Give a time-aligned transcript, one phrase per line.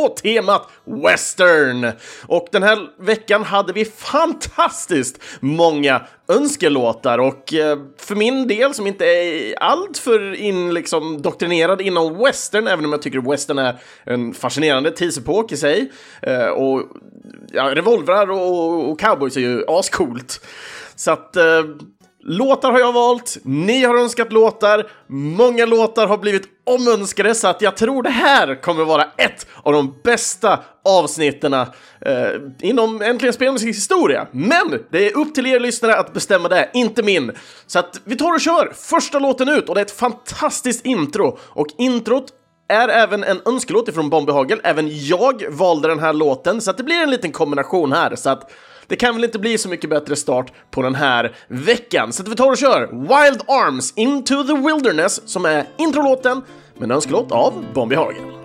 [0.00, 1.92] på temat Western!
[2.26, 8.86] Och den här veckan hade vi fantastiskt många önskelåtar och eh, för min del som
[8.86, 13.78] inte är allt för in, liksom, doktrinerad inom western, även om jag tycker western är
[14.04, 15.92] en fascinerande tidsepok i sig.
[16.22, 16.82] Eh, och
[17.52, 20.46] ja, revolvrar och, och cowboys är ju ascoolt.
[20.96, 21.64] Så att eh,
[22.22, 27.62] Låtar har jag valt, ni har önskat låtar, många låtar har blivit omönskade så att
[27.62, 31.66] jag tror det här kommer vara ett av de bästa avsnitten eh,
[32.60, 34.26] inom Äntligen Spelmusiks historia.
[34.32, 37.32] Men det är upp till er lyssnare att bestämma det, inte min.
[37.66, 41.38] Så att vi tar och kör första låten ut och det är ett fantastiskt intro
[41.42, 42.26] och introt
[42.68, 44.60] är även en önskelåt ifrån Bombi Hagel.
[44.64, 48.30] Även jag valde den här låten så att det blir en liten kombination här så
[48.30, 48.50] att
[48.90, 52.12] det kan väl inte bli så mycket bättre start på den här veckan.
[52.12, 56.42] Så vi tar och kör Wild Arms Into the Wilderness som är introlåten
[56.74, 58.39] med en önskelåt av Bombi Hagen.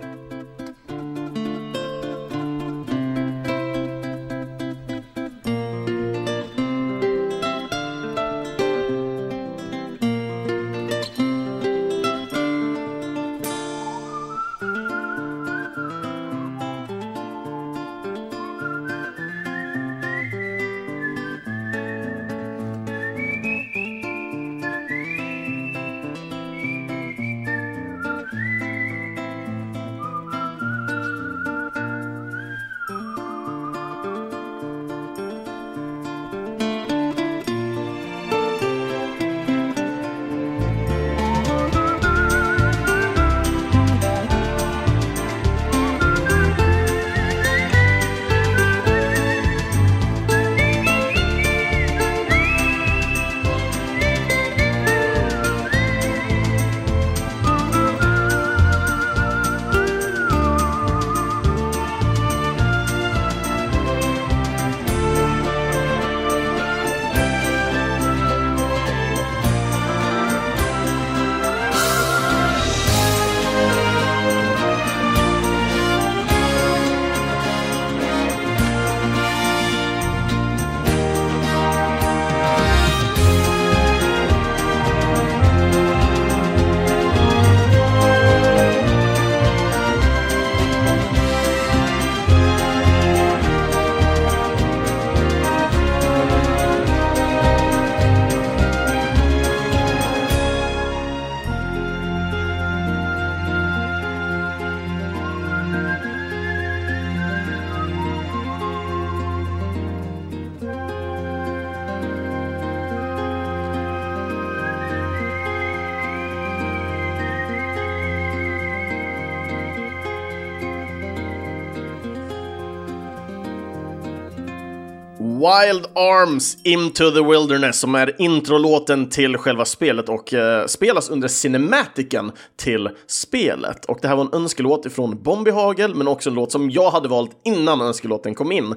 [125.46, 131.28] Wild Arms Into the Wilderness som är introlåten till själva spelet och eh, spelas under
[131.28, 133.86] cinematiken till spelet.
[133.86, 136.90] Och det här var en önskelåt ifrån Bombi Hagel men också en låt som jag
[136.90, 138.76] hade valt innan önskelåten kom in.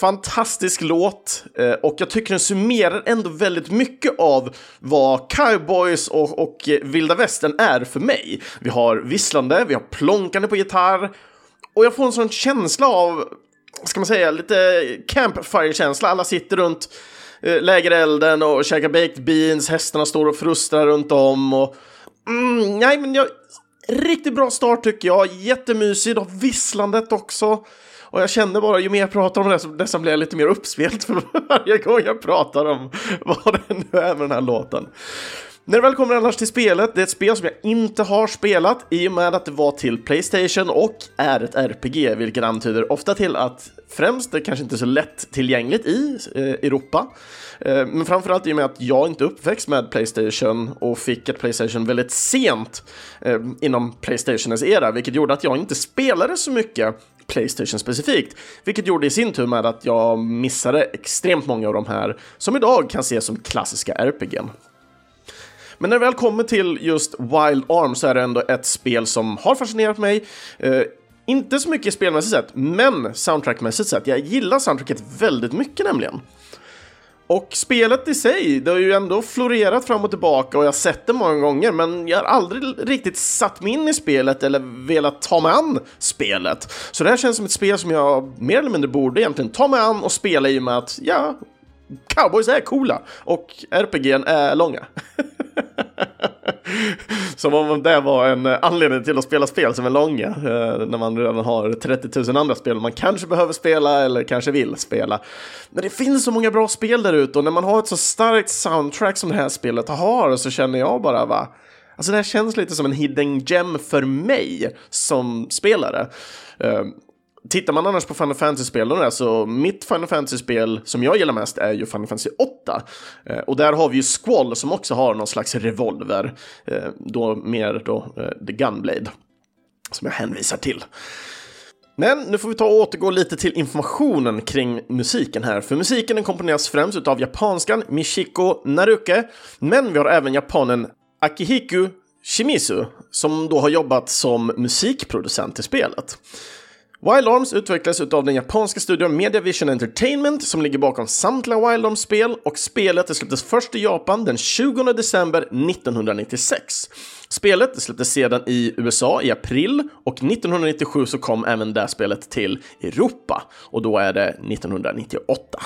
[0.00, 6.38] Fantastisk låt eh, och jag tycker den summerar ändå väldigt mycket av vad cowboys och,
[6.38, 8.42] och eh, vilda västern är för mig.
[8.60, 11.10] Vi har visslande, vi har plonkande på gitarr
[11.74, 13.24] och jag får en sån känsla av
[13.90, 16.08] ska man säga, lite campfire-känsla.
[16.08, 16.88] Alla sitter runt
[17.42, 21.76] eh, lägerelden och käkar baked beans, hästarna står och frustrar runt om och...
[22.28, 23.26] Mm, nej, men jag...
[23.88, 25.26] Riktigt bra start tycker jag.
[25.26, 26.18] Jättemysigt.
[26.18, 27.64] och visslandet också.
[28.14, 30.46] Och jag känner bara, ju mer jag pratar om det, desto blir jag lite mer
[30.46, 34.88] uppspelt för varje gång jag pratar om vad det nu är med den här låten.
[35.66, 38.26] När det väl kommer annars till spelet, det är ett spel som jag inte har
[38.26, 42.92] spelat i och med att det var till Playstation och är ett RPG, vilket antyder
[42.92, 47.06] ofta till att främst det kanske inte är så lätt tillgängligt i eh, Europa.
[47.60, 51.28] Eh, men framförallt i och med att jag inte är uppväxt med Playstation och fick
[51.28, 52.82] ett Playstation väldigt sent
[53.20, 56.94] eh, inom Playstationens era, vilket gjorde att jag inte spelade så mycket
[57.26, 61.86] Playstation specifikt, vilket gjorde i sin tur med att jag missade extremt många av de
[61.86, 64.48] här som idag kan ses som klassiska RPG'n.
[65.78, 69.06] Men när det väl kommer till just Wild Arms så är det ändå ett spel
[69.06, 70.24] som har fascinerat mig.
[70.58, 70.82] Eh,
[71.26, 74.06] inte så mycket spelmässigt sett, men soundtrackmässigt sett.
[74.06, 76.20] Jag gillar soundtracket väldigt mycket nämligen.
[77.26, 80.72] Och spelet i sig, det har ju ändå florerat fram och tillbaka och jag har
[80.72, 84.86] sett det många gånger, men jag har aldrig riktigt satt mig in i spelet eller
[84.86, 86.72] velat ta mig an spelet.
[86.90, 89.68] Så det här känns som ett spel som jag mer eller mindre borde egentligen ta
[89.68, 91.38] mig an och spela i och med att, ja,
[92.06, 94.86] cowboys är coola och RPG'n är långa.
[97.36, 100.86] Som om det var en eh, anledning till att spela spel som är långa, eh,
[100.86, 104.76] när man redan har 30 000 andra spel man kanske behöver spela eller kanske vill
[104.76, 105.20] spela.
[105.70, 107.96] Men det finns så många bra spel där ute och när man har ett så
[107.96, 111.48] starkt soundtrack som det här spelet har så känner jag bara va,
[111.96, 116.06] Alltså det här känns lite som en hidden gem för mig som spelare.
[116.58, 116.82] Eh,
[117.48, 121.72] Tittar man annars på Final Fantasy-spelen så mitt Final Fantasy-spel som jag gillar mest är
[121.72, 122.82] ju Final Fantasy 8.
[123.26, 127.36] Eh, och där har vi ju Squall som också har någon slags revolver, eh, då
[127.36, 129.10] mer då eh, The Gunblade,
[129.90, 130.84] som jag hänvisar till.
[131.96, 136.16] Men nu får vi ta och återgå lite till informationen kring musiken här, för musiken
[136.16, 139.24] den komponeras främst av japanskan Michiko Naruke,
[139.58, 140.86] men vi har även japanen
[141.20, 141.88] Akihiku
[142.22, 146.18] Shimizu, som då har jobbat som musikproducent till spelet.
[147.04, 152.36] Wild Arms utvecklas av den japanska studion Mediavision Entertainment som ligger bakom samtliga Wild Arms-spel
[152.44, 156.90] och spelet släpptes först i Japan den 20 december 1996.
[157.28, 162.62] Spelet släpptes sedan i USA i april och 1997 så kom även det spelet till
[162.82, 165.58] Europa och då är det 1998.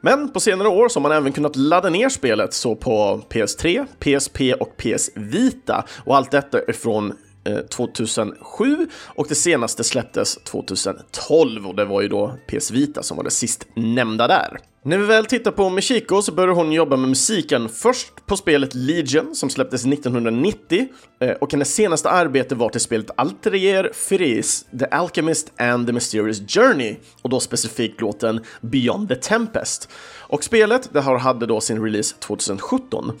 [0.00, 3.86] Men på senare år så har man även kunnat ladda ner spelet så på PS3,
[3.98, 7.12] PSP och PS Vita och allt detta är från
[7.44, 13.16] Eh, 2007 och det senaste släpptes 2012 och det var ju då PS Vita som
[13.16, 14.58] var det sist nämnda där.
[14.86, 18.74] När vi väl tittar på Michiko så började hon jobba med musiken först på spelet
[18.74, 20.86] Legion som släpptes 1990
[21.20, 26.40] eh, och hennes senaste arbete var till spelet Alterier Firis, The Alchemist and the Mysterious
[26.48, 29.88] Journey och då specifikt låten Beyond the Tempest.
[30.28, 33.12] Och spelet det har hade då sin release 2017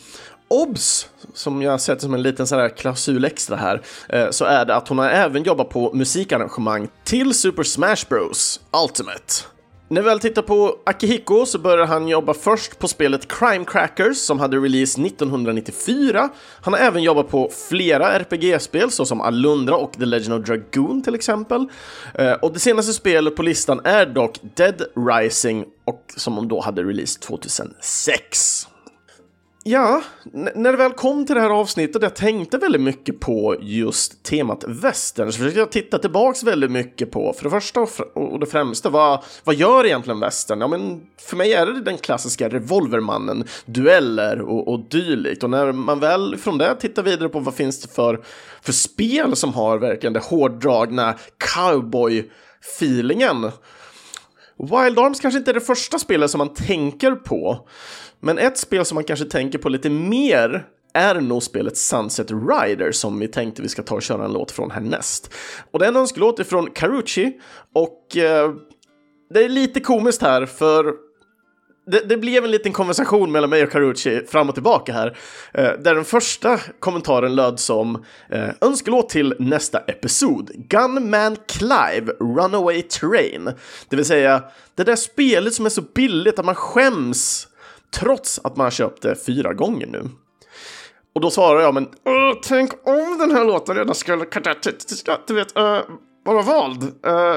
[0.48, 4.64] obs, som jag sätter som en liten sån här klausul extra här, eh, så är
[4.64, 9.54] det att hon har även jobbat på musikarrangemang till Super Smash Bros Ultimate.
[9.88, 14.16] När vi väl tittar på Akihiko så började han jobba först på spelet Crime Crackers
[14.16, 16.28] som hade release 1994.
[16.60, 21.14] Han har även jobbat på flera RPG-spel såsom Alundra och The Legend of Dragoon till
[21.14, 21.66] exempel.
[22.14, 26.82] Eh, och det senaste spelet på listan är dock Dead Rising och som då hade
[26.82, 28.66] release 2006.
[29.66, 30.02] Ja,
[30.32, 34.64] när det väl kom till det här avsnittet, jag tänkte väldigt mycket på just temat
[34.68, 37.80] västern, så försökte jag titta tillbaks väldigt mycket på, för det första
[38.14, 40.60] och det främsta, vad, vad gör egentligen västern?
[40.60, 45.42] Ja, men för mig är det den klassiska revolvermannen, dueller och, och dylikt.
[45.42, 48.24] Och när man väl från det tittar vidare på vad finns det för,
[48.62, 51.14] för spel som har verkligen det hårdragna
[51.54, 53.50] cowboy-feelingen,
[54.58, 57.68] Wild Arms kanske inte är det första spelet som man tänker på,
[58.24, 62.92] men ett spel som man kanske tänker på lite mer är nog spelet Sunset Rider
[62.92, 65.34] som vi tänkte vi ska ta och köra en låt från härnäst.
[65.70, 67.40] Och det är en önskelåt ifrån Carucci
[67.74, 68.52] och eh,
[69.34, 70.94] det är lite komiskt här för
[71.86, 75.16] det, det, blev en liten konversation mellan mig och Carucci fram och tillbaka här,
[75.54, 82.82] eh, där den första kommentaren löd som eh, önskelåt till nästa episod, Gunman Clive Runaway
[82.82, 83.50] Train.
[83.88, 84.42] Det vill säga,
[84.74, 87.48] det där spelet som är så billigt att man skäms
[87.94, 90.08] trots att man har köpt det fyra gånger nu.
[91.14, 91.88] Och då svarar jag, men
[92.42, 94.26] tänk om den här låten redan skulle,
[95.26, 95.78] du vet, uh,
[96.24, 96.82] vara vald.
[96.82, 97.36] Uh,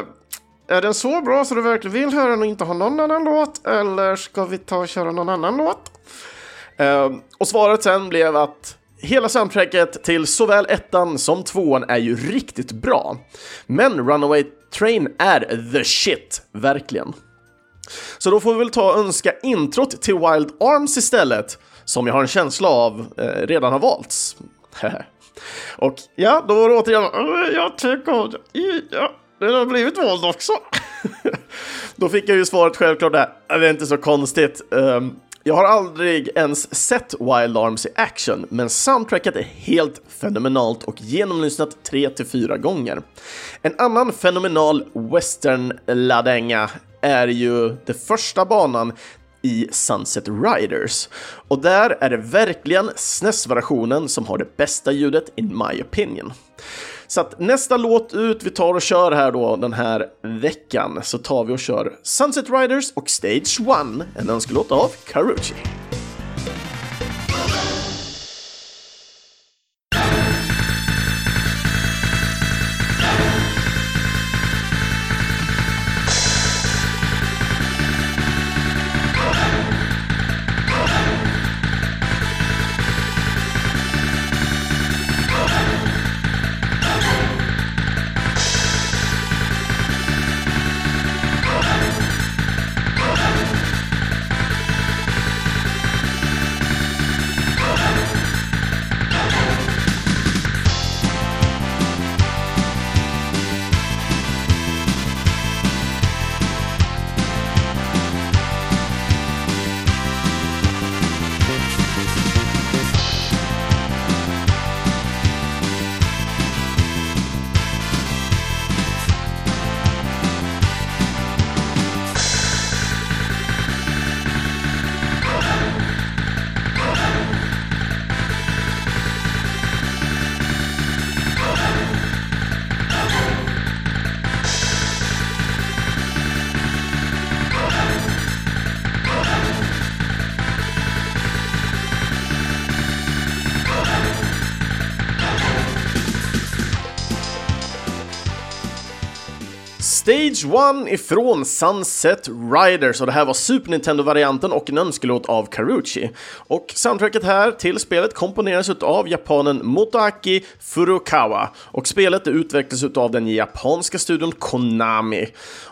[0.69, 3.23] är den så bra så du verkligen vill höra den och inte ha någon annan
[3.23, 3.67] låt?
[3.67, 5.91] Eller ska vi ta och köra någon annan låt?
[6.81, 12.15] Uh, och svaret sen blev att hela soundtracket till såväl ettan som tvåan är ju
[12.15, 13.17] riktigt bra.
[13.67, 17.13] Men Runaway Train är the shit, verkligen.
[18.17, 22.13] Så då får vi väl ta och önska introt till Wild Arms istället, som jag
[22.13, 24.35] har en känsla av eh, redan har valts.
[25.77, 27.03] och ja, då var det återigen,
[27.53, 28.31] jag tycker,
[28.91, 30.53] ja, den har blivit vald också.
[31.95, 34.61] då fick jag ju svaret självklart där, det är inte så konstigt.
[34.69, 40.83] Um, jag har aldrig ens sett Wild Arms i action, men soundtracket är helt fenomenalt
[40.83, 43.01] och genomlyssnat 3-4 gånger.
[43.61, 46.69] En annan fenomenal western-ladänga
[47.01, 48.93] är ju den första banan
[49.41, 51.09] i Sunset Riders.
[51.47, 56.33] Och där är det verkligen SNES-versionen som har det bästa ljudet in my opinion.
[57.07, 61.17] Så att nästa låt ut vi tar och kör här då den här veckan så
[61.17, 63.67] tar vi och kör Sunset Riders och Stage 1,
[64.15, 65.55] en önskelåt av Karuchi.
[150.35, 155.45] Stage 1 ifrån Sunset Riders och det här var Super Nintendo-varianten och en önskelåt av
[155.45, 156.09] Karuchi.
[156.37, 163.27] Och soundtracket här till spelet komponeras av japanen Motoaki Furukawa och spelet utvecklas av den
[163.27, 165.27] japanska studion Konami.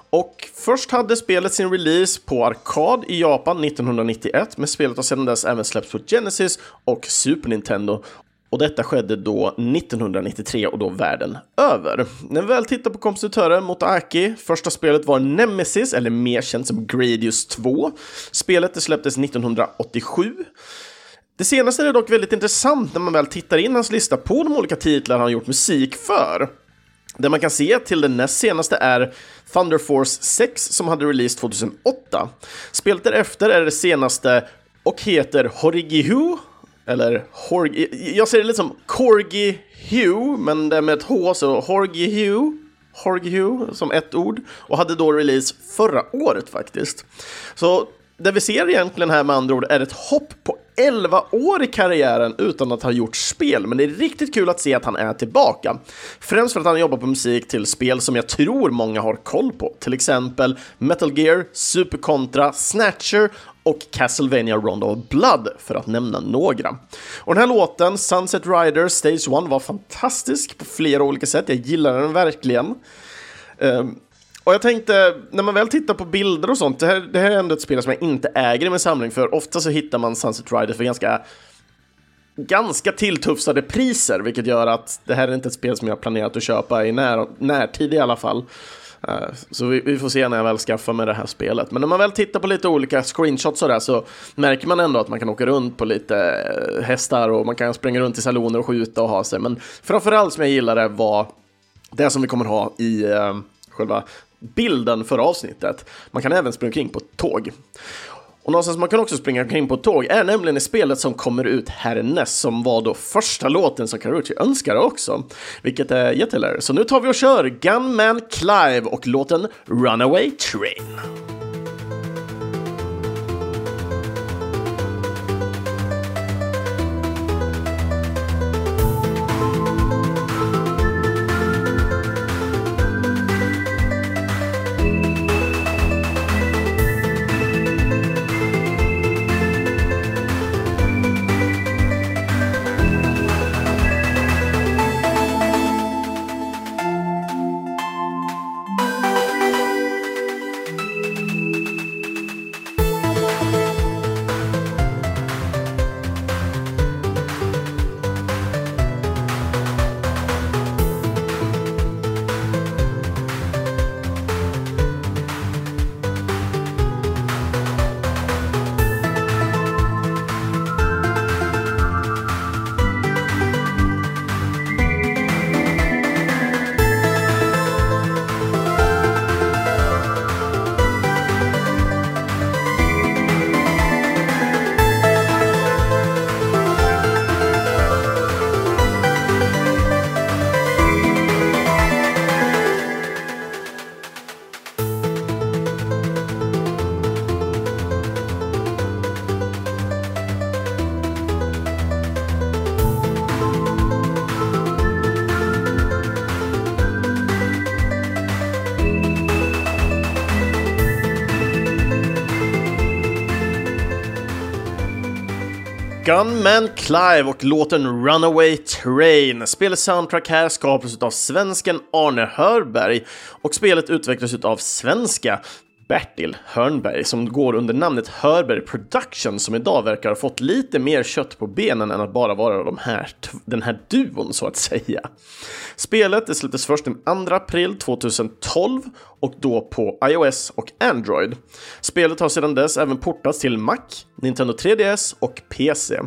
[0.10, 5.26] Och först hade spelet sin release på arkad i Japan 1991, men spelet har sedan
[5.26, 8.04] dess även släppts på Genesis och Super Nintendo.
[8.50, 12.06] Och detta skedde då 1993 och då världen över.
[12.30, 16.88] När vi väl tittar på kompositören Motoaki, första spelet var Nemesis, eller mer känt som
[16.88, 17.92] Gradius 2.
[18.32, 20.36] Spelet släpptes 1987.
[21.38, 24.58] Det senaste är dock väldigt intressant när man väl tittar in hans lista på de
[24.58, 26.50] olika titlar han gjort musik för.
[27.18, 29.14] Det man kan se till den näst senaste är
[29.54, 32.30] Thunder Force 6 som hade release 2008.
[32.72, 34.48] Spelet därefter är det senaste
[34.84, 36.38] och heter Horigihu,
[36.86, 41.34] eller Horgi, jag ser det lite som Corgi Hugh, men det är med ett H,
[41.34, 42.58] så Horgihu,
[43.04, 47.06] Hugh som ett ord, och hade då release förra året faktiskt.
[47.56, 47.88] Så
[48.18, 51.68] det vi ser egentligen här med andra ord är ett hopp på 11 år i
[51.68, 54.96] karriären utan att ha gjort spel, men det är riktigt kul att se att han
[54.96, 55.78] är tillbaka.
[56.20, 59.52] Främst för att han jobbar på musik till spel som jag tror många har koll
[59.52, 63.30] på, till exempel Metal Gear, Super Contra, Snatcher
[63.66, 66.78] och Castlevania Rondo of Blood, för att nämna några.
[67.20, 71.50] Och den här låten, Sunset Rider Stage 1, var fantastisk på flera olika sätt.
[71.50, 72.76] Jag gillar den verkligen.
[73.58, 74.00] Um,
[74.44, 77.32] och jag tänkte, när man väl tittar på bilder och sånt, det här, det här
[77.32, 79.98] är ändå ett spel som jag inte äger i min samling, för ofta så hittar
[79.98, 81.22] man Sunset Rider för ganska
[82.36, 86.38] ganska tilltufsade priser, vilket gör att det här är inte ett spel som jag planerat
[86.38, 88.46] att köpa i när, närtid i alla fall.
[89.08, 91.72] Eh, så vi, vi, får se när jag väl skaffar mig det här spelet.
[91.72, 95.00] Men när man väl tittar på lite olika screenshots och där så märker man ändå
[95.00, 98.22] att man kan åka runt på lite eh, hästar och man kan springa runt i
[98.22, 99.40] saloner och skjuta och ha sig.
[99.40, 101.28] Men framförallt som jag gillade var
[101.92, 103.38] det som vi kommer ha i eh,
[103.70, 104.04] själva
[104.40, 105.90] bilden för avsnittet.
[106.12, 107.52] Man kan även springa omkring på tåg.
[108.46, 111.14] Och någonstans man kan också springa omkring på ett tåg är nämligen i spelet som
[111.14, 115.24] kommer ut härnäst, som var då första låten som Karuchi önskade också,
[115.62, 116.64] vilket är jättelätt.
[116.64, 121.00] Så nu tar vi och kör Gunman Clive och låten Runaway Train.
[216.06, 219.48] Gunman Clive och låten Runaway Train.
[219.48, 223.06] Spelets soundtrack här skapades av svensken Arne Hörberg
[223.42, 225.40] och spelet utvecklades av svenska
[225.88, 231.04] Bertil Hörnberg som går under namnet Hörberg Production som idag verkar ha fått lite mer
[231.04, 233.10] kött på benen än att bara vara de här,
[233.46, 235.02] den här duon så att säga.
[235.76, 238.82] Spelet det släpptes först den 2 april 2012
[239.20, 241.36] och då på iOS och Android.
[241.82, 243.78] Spelet har sedan dess även portats till Mac,
[244.22, 246.00] Nintendo 3DS och PC.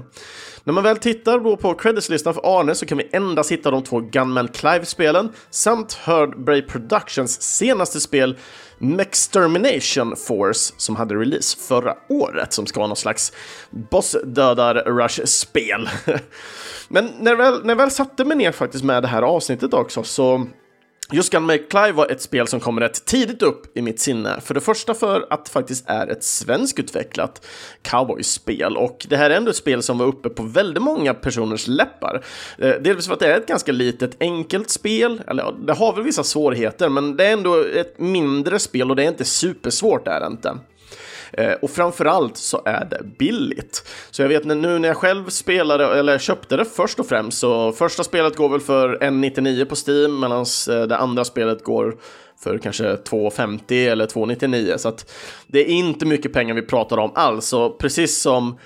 [0.68, 3.82] När man väl tittar då på creditslistan för Arne så kan vi endast hitta de
[3.82, 8.36] två Gunman Clive-spelen samt Hörberg Productions senaste spel
[8.78, 13.32] Mextermination Force som hade release förra året som ska vara någon slags
[13.70, 15.88] bossdödar-rush-spel.
[16.88, 19.74] Men när jag, väl, när jag väl satte mig ner faktiskt med det här avsnittet
[19.74, 20.46] också så
[21.12, 24.40] Just Gun Make Clive var ett spel som kom rätt tidigt upp i mitt sinne.
[24.40, 27.46] För det första för att det faktiskt är ett svenskutvecklat
[27.82, 31.66] cowboyspel och det här är ändå ett spel som var uppe på väldigt många personers
[31.66, 32.24] läppar.
[32.58, 35.92] Eh, delvis för att det är ett ganska litet, enkelt spel, eller ja, det har
[35.92, 40.08] väl vissa svårigheter, men det är ändå ett mindre spel och det är inte supersvårt,
[40.08, 40.58] är det inte.
[41.32, 43.88] Eh, och framförallt så är det billigt.
[44.10, 47.72] Så jag vet nu när jag själv spelade, eller köpte det först och främst, så
[47.72, 51.96] första spelet går väl för 1,99 på Steam, medan eh, det andra spelet går
[52.42, 54.76] för kanske 2,50 eller 2,99.
[54.76, 55.12] Så att
[55.46, 57.52] det är inte mycket pengar vi pratar om alls.
[57.52, 58.58] Och precis som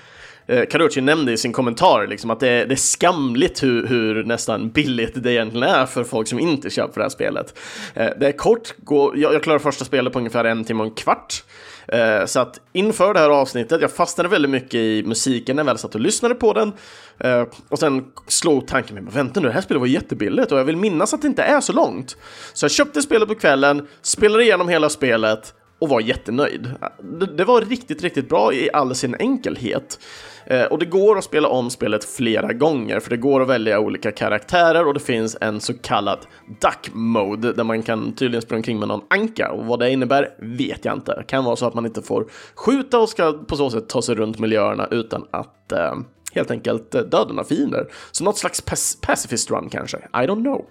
[0.47, 4.69] eh, Karuchi nämnde i sin kommentar, liksom, att det, det är skamligt hur, hur, nästan
[4.69, 7.59] billigt det egentligen är för folk som inte köper det här spelet.
[7.93, 10.89] Eh, det är kort, går, jag, jag klarar första spelet på ungefär en timme och
[10.89, 11.43] en kvart.
[11.87, 15.65] Eh, så att inför det här avsnittet, jag fastnade väldigt mycket i musiken när jag
[15.65, 16.73] väl satt och lyssnade på den.
[17.19, 20.65] Eh, och sen slog tanken mig, vänta nu, det här spelet var jättebilligt och jag
[20.65, 22.17] vill minnas att det inte är så långt.
[22.53, 26.71] Så jag köpte spelet på kvällen, spelade igenom hela spelet och var jättenöjd.
[27.19, 29.99] Det, det var riktigt, riktigt bra i all sin enkelhet.
[30.45, 33.79] Eh, och det går att spela om spelet flera gånger, för det går att välja
[33.79, 36.19] olika karaktärer och det finns en så kallad
[36.61, 40.29] duck mode där man kan tydligen springa omkring med någon anka och vad det innebär
[40.39, 41.15] vet jag inte.
[41.15, 44.01] Det kan vara så att man inte får skjuta och ska på så sätt ta
[44.01, 45.95] sig runt miljöerna utan att eh,
[46.33, 47.87] helt enkelt eh, döda några fiender.
[48.11, 50.65] Så något slags pac pacifist run kanske, I don't know.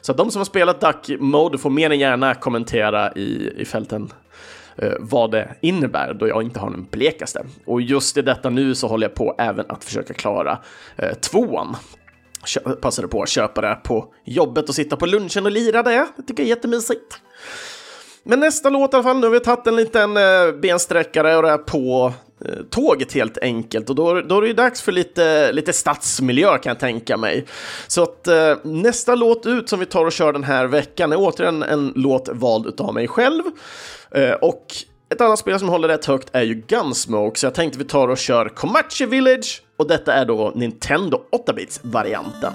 [0.00, 3.64] Så att de som har spelat Duck Mode får mer än gärna kommentera i, i
[3.64, 4.10] fälten
[4.76, 7.44] Eh, vad det innebär då jag inte har den blekaste.
[7.66, 10.58] Och just i detta nu så håller jag på även att försöka klara
[10.96, 11.76] eh, tvåan.
[12.80, 16.06] Passade på att köpa det på jobbet och sitta på lunchen och lira det.
[16.16, 17.20] Det tycker jag är jättemysigt.
[18.22, 21.42] Men nästa låt i alla fall, nu har vi tagit en liten eh, bensträckare och
[21.42, 22.12] det är på
[22.70, 23.90] tåget helt enkelt.
[23.90, 27.46] Och då, då är det ju dags för lite, lite stadsmiljö kan jag tänka mig.
[27.86, 31.16] Så att eh, nästa låt ut som vi tar och kör den här veckan är
[31.18, 33.42] återigen en låt vald av mig själv.
[34.10, 34.66] Eh, och
[35.14, 38.08] ett annat spel som håller rätt högt är ju Gunsmoke, så jag tänkte vi tar
[38.08, 42.52] och kör Komachi Village och detta är då Nintendo 8-bits-varianten.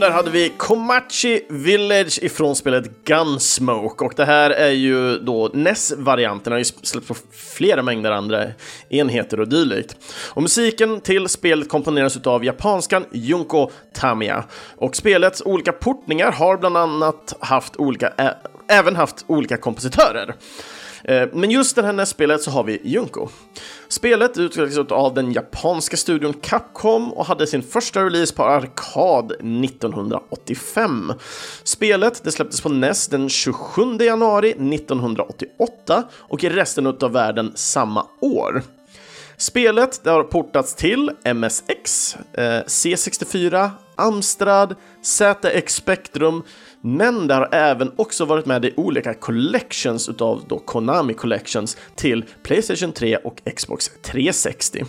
[0.00, 6.52] Där hade vi Komachi Village ifrån spelet Gunsmoke och det här är ju då NES-varianten,
[6.52, 8.44] har ju släppts på flera mängder andra
[8.88, 9.96] enheter och dylikt.
[10.30, 14.44] Och musiken till spelet komponeras av japanskan Junko Tamiya
[14.76, 18.34] och spelets olika portningar har bland annat haft olika, ä,
[18.68, 20.34] även haft olika kompositörer.
[21.04, 23.28] Eh, men just det här nästspelet så har vi Junko.
[23.88, 31.12] Spelet utvecklades av den japanska studion Capcom och hade sin första release på arkad 1985.
[31.62, 38.06] Spelet det släpptes på NES den 27 januari 1988 och i resten av världen samma
[38.20, 38.62] år.
[39.36, 46.42] Spelet det har portats till MSX, eh, C64, Amstrad, ZX Spectrum,
[46.96, 52.24] men det har även också varit med i olika collections utav då Konami Collections till
[52.42, 54.84] Playstation 3 och Xbox 360.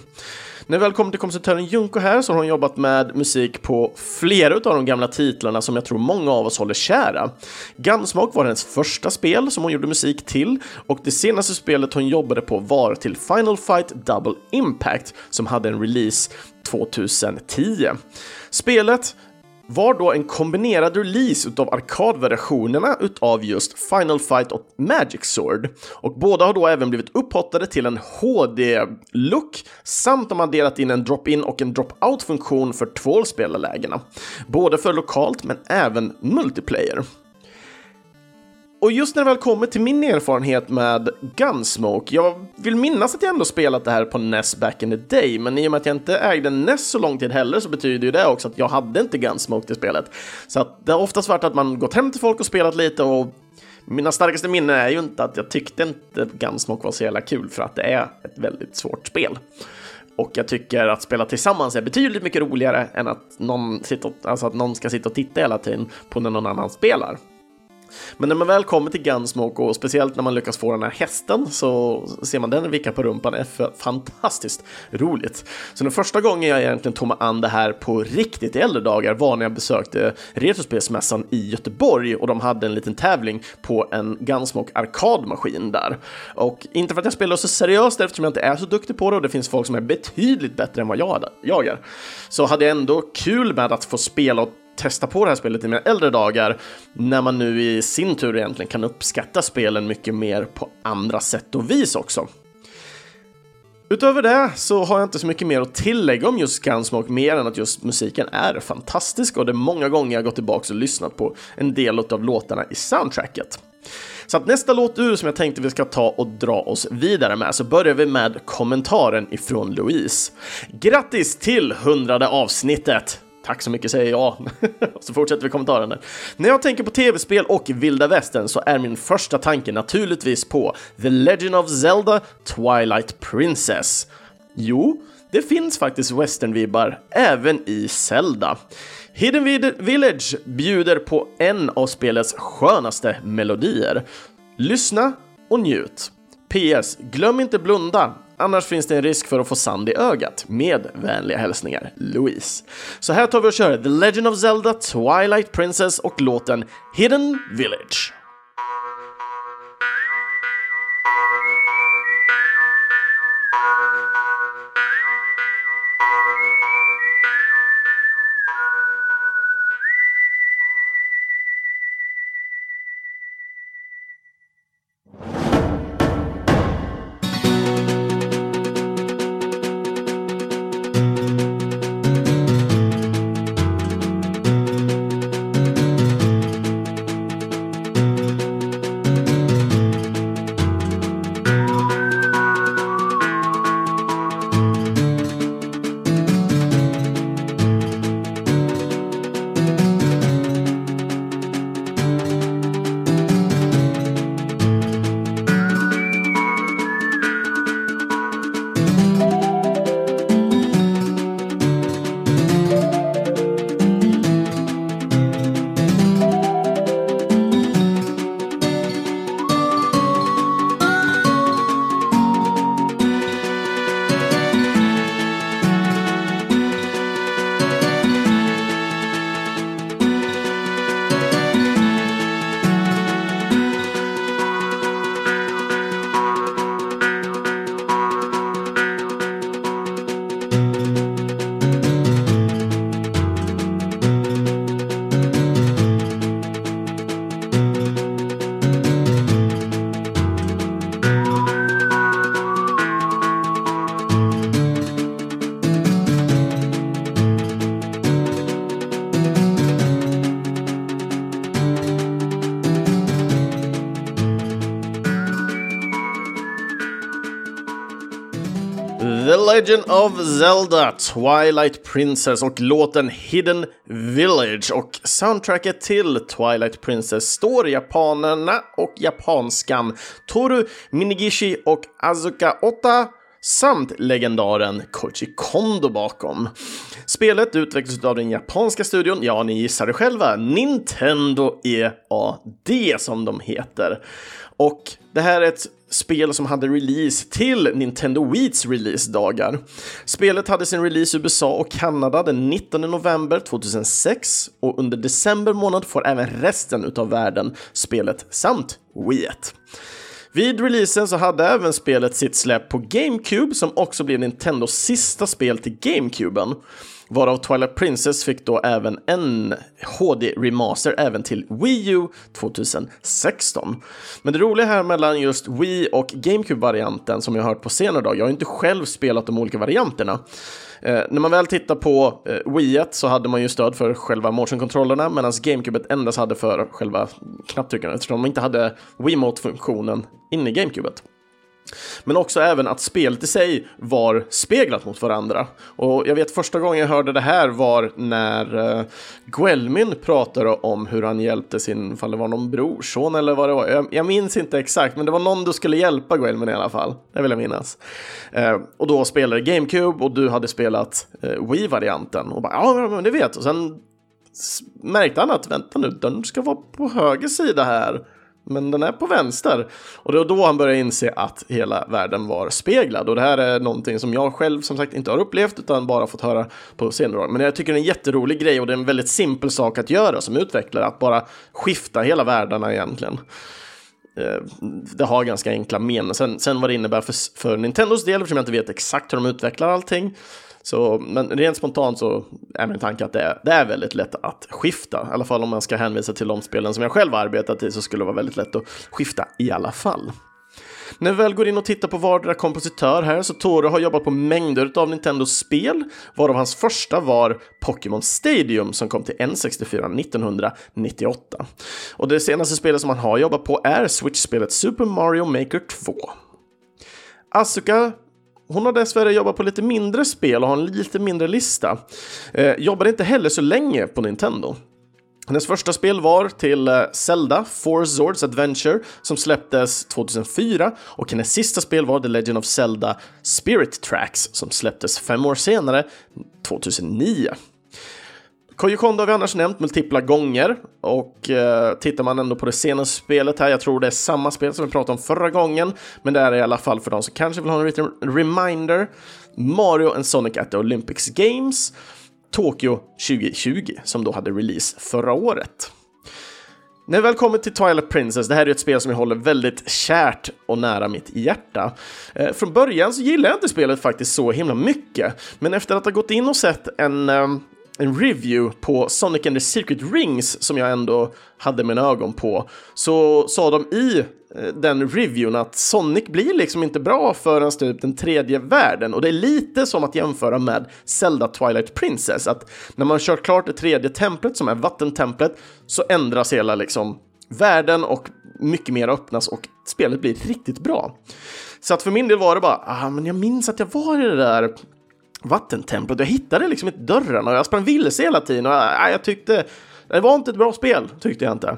[0.67, 3.91] När vi väl kommer till kompositören Junko här så har hon jobbat med musik på
[3.95, 7.31] flera av de gamla titlarna som jag tror många av oss håller kära.
[7.75, 12.07] Gunsmoke var hennes första spel som hon gjorde musik till och det senaste spelet hon
[12.07, 16.31] jobbade på var till Final Fight Double Impact som hade en release
[16.63, 17.89] 2010.
[18.49, 19.15] Spelet
[19.71, 25.69] var då en kombinerad release utav arkadversionerna utav just Final Fight och Magic Sword.
[25.93, 30.91] Och båda har då även blivit upphottade till en HD-look samt de har adderat in
[30.91, 34.01] en drop-in och en drop-out-funktion för tvålspelarlägena.
[34.47, 37.03] Både för lokalt men även multiplayer.
[38.81, 43.21] Och just när det väl kommer till min erfarenhet med Gunsmoke, jag vill minnas att
[43.21, 45.79] jag ändå spelat det här på NES back in the day, men i och med
[45.79, 48.57] att jag inte ägde NES så lång tid heller så betyder ju det också att
[48.57, 50.05] jag hade inte Gunsmoke till spelet.
[50.47, 53.03] Så att det har oftast varit att man gått hem till folk och spelat lite
[53.03, 53.27] och
[53.85, 57.49] mina starkaste minnen är ju inte att jag tyckte inte Gunsmoke var så jävla kul
[57.49, 59.39] för att det är ett väldigt svårt spel.
[60.15, 64.47] Och jag tycker att spela tillsammans är betydligt mycket roligare än att någon, sitter, alltså
[64.47, 67.17] att någon ska sitta och titta hela tiden på när någon annan spelar.
[68.17, 70.89] Men när man väl kommer till Gunsmoke och speciellt när man lyckas få den här
[70.89, 75.45] hästen så ser man den vicka på rumpan är fantastiskt roligt.
[75.73, 78.81] Så den första gången jag egentligen tog mig an det här på riktigt i äldre
[78.81, 83.87] dagar var när jag besökte Retrospelsmässan i Göteborg och de hade en liten tävling på
[83.91, 85.97] en Gunsmoke arkadmaskin där.
[86.35, 89.09] Och inte för att jag spelar så seriöst eftersom jag inte är så duktig på
[89.09, 91.79] det och det finns folk som är betydligt bättre än vad jag är.
[92.29, 94.49] Så hade jag ändå kul med att få spela och
[94.79, 96.57] testa på det här spelet i mina äldre dagar
[96.93, 101.55] när man nu i sin tur egentligen kan uppskatta spelen mycket mer på andra sätt
[101.55, 102.27] och vis också.
[103.89, 107.35] Utöver det så har jag inte så mycket mer att tillägga om just Gunsmoke mer
[107.35, 110.79] än att just musiken är fantastisk och det är många gånger jag gått tillbaka och
[110.79, 113.59] lyssnat på en del av låtarna i soundtracket.
[114.27, 117.35] Så att nästa låt ur som jag tänkte vi ska ta och dra oss vidare
[117.35, 120.31] med så börjar vi med kommentaren ifrån Louise.
[120.81, 123.21] Grattis till hundrade avsnittet!
[123.43, 124.49] Tack så mycket säger jag.
[125.01, 125.89] så fortsätter vi kommentaren.
[125.89, 125.99] där.
[126.37, 130.75] När jag tänker på tv-spel och vilda västern så är min första tanke naturligtvis på
[131.01, 134.07] The Legend of Zelda Twilight Princess.
[134.55, 138.57] Jo, det finns faktiskt westernvibbar även i Zelda.
[139.13, 139.43] Hidden
[139.77, 144.05] Village bjuder på en av spelets skönaste melodier.
[144.57, 145.13] Lyssna
[145.49, 146.11] och njut.
[146.49, 146.97] PS.
[147.11, 148.13] Glöm inte blunda.
[148.41, 150.45] Annars finns det en risk för att få sand i ögat.
[150.47, 152.63] Med vänliga hälsningar, Louise.
[152.99, 157.39] Så här tar vi och kör The Legend of Zelda Twilight Princess och låten Hidden
[157.51, 158.13] Village.
[269.59, 277.67] Legend of Zelda, Twilight Princess och låten Hidden Village och soundtracket till Twilight Princess står
[277.69, 283.07] japanerna och japanskan Toru Minigishi och Azuka Ota
[283.41, 286.49] samt legendaren Koji Kondo bakom.
[287.05, 293.39] Spelet utvecklades av den japanska studion, ja ni gissar det själva, Nintendo EAD som de
[293.39, 294.03] heter.
[294.59, 299.59] Och det här är ett spel som hade release till Nintendo Wii's releasedagar.
[300.05, 305.53] Spelet hade sin release i USA och Kanada den 19 november 2006 och under december
[305.53, 309.53] månad får även resten av världen spelet samt Wiiet.
[310.31, 315.27] Vid releasen så hade även spelet sitt släpp på GameCube som också blev Nintendos sista
[315.27, 316.55] spel till GameCuben.
[317.09, 319.53] Varav Twilight Princess fick då även en
[319.99, 323.81] HD-remaster även till Wii U 2016.
[324.21, 328.03] Men det roliga här mellan just Wii och GameCube-varianten som jag har hört på senare
[328.03, 330.19] dag, jag har inte själv spelat de olika varianterna.
[330.81, 334.31] Eh, när man väl tittar på eh, Wii så hade man ju stöd för själva
[334.31, 337.07] motion-kontrollerna medan GameCube endast hade för själva
[337.47, 340.89] knapptryckarna eftersom de inte hade Wiimote-funktionen inne i GameCube.
[342.03, 345.47] Men också även att spelet i sig var speglat mot varandra.
[345.61, 348.85] Och jag vet första gången jag hörde det här var när uh,
[349.25, 353.53] Guelmin pratade om hur han hjälpte sin, fall det var någon brorson eller vad det
[353.53, 353.67] var.
[353.67, 356.69] Jag, jag, minns inte exakt, men det var någon du skulle hjälpa Guelmin i alla
[356.69, 356.95] fall.
[357.13, 357.77] Det vill jag minnas.
[358.37, 362.31] Uh, och då spelade GameCube och du hade spelat uh, Wii-varianten.
[362.31, 363.35] Och bara, ja, men det vet.
[363.35, 363.79] Och sen
[364.83, 368.01] märkte han att, vänta nu, den ska vara på höger sida här
[368.49, 369.67] men den är på vänster.
[369.95, 373.09] Och det var då han började inse att hela världen var speglad.
[373.09, 376.07] Och det här är någonting som jag själv som sagt inte har upplevt utan bara
[376.07, 376.45] fått höra
[376.77, 377.27] på senare år.
[377.27, 379.77] Men jag tycker det är en jätterolig grej och det är en väldigt simpel sak
[379.77, 383.19] att göra som utvecklare, att bara skifta hela världarna egentligen.
[384.17, 384.41] Eh,
[384.97, 386.13] det har ganska enkla men.
[386.13, 389.17] Sen, sen vad det innebär för, för Nintendos del, eftersom jag inte vet exakt hur
[389.17, 390.15] de utvecklar allting,
[390.63, 394.15] så, men rent spontant så är min tanke att det är, det är väldigt lätt
[394.15, 395.07] att skifta.
[395.09, 397.63] I alla fall om man ska hänvisa till de spelen som jag själv har arbetat
[397.63, 400.11] i så skulle det vara väldigt lätt att skifta i alla fall.
[400.97, 404.03] När vi väl går in och tittar på vardera kompositör här så Toro har jobbat
[404.03, 405.83] på mängder av Nintendos spel,
[406.15, 411.45] varav hans första var Pokémon Stadium som kom till N64 1998.
[411.95, 415.95] Och det senaste spelet som han har jobbat på är Switch-spelet Super Mario Maker 2.
[417.31, 417.91] Asuka
[418.53, 421.77] hon har dessvärre jobbat på lite mindre spel och har en lite mindre lista.
[422.33, 424.55] Eh, jobbade inte heller så länge på Nintendo.
[425.27, 431.33] Hennes första spel var till eh, Zelda, Four Swords Adventure, som släpptes 2004 och hennes
[431.33, 435.85] sista spel var The Legend of Zelda Spirit Tracks, som släpptes fem år senare,
[436.47, 437.29] 2009.
[438.59, 442.51] Koji Kondo har vi annars nämnt multipla gånger och eh, tittar man ändå på det
[442.51, 445.73] senaste spelet här, jag tror det är samma spel som vi pratade om förra gången,
[446.03, 448.89] men det är i alla fall för de som kanske vill ha en liten reminder.
[449.35, 451.73] Mario and Sonic at the Olympics Games,
[452.31, 455.71] Tokyo 2020, som då hade release förra året.
[456.87, 459.15] När vi väl kommer till Twilight Princess, det här är ett spel som jag håller
[459.15, 461.73] väldigt kärt och nära mitt hjärta.
[462.15, 465.85] Eh, från början så gillade jag inte spelet faktiskt så himla mycket, men efter att
[465.85, 467.27] ha gått in och sett en eh,
[467.79, 472.49] en review på Sonic and the Secret Rings som jag ändå hade mina ögon på,
[472.73, 473.99] så sa de i
[474.35, 479.01] eh, den reviewn att Sonic blir liksom inte bra förrän typ den tredje världen och
[479.01, 483.45] det är lite som att jämföra med Zelda Twilight Princess att när man kört klart
[483.45, 489.27] det tredje templet som är vattentemplet så ändras hela liksom världen och mycket mer öppnas
[489.27, 490.97] och spelet blir riktigt bra.
[491.61, 494.05] Så att för min del var det bara, ah, men jag minns att jag var
[494.05, 494.55] i det där
[495.23, 495.99] vattentemplet.
[495.99, 499.45] Jag hittade liksom inte dörrarna och jag sprang vilse hela tiden och jag, jag tyckte
[499.89, 501.57] det var inte ett bra spel, tyckte jag inte.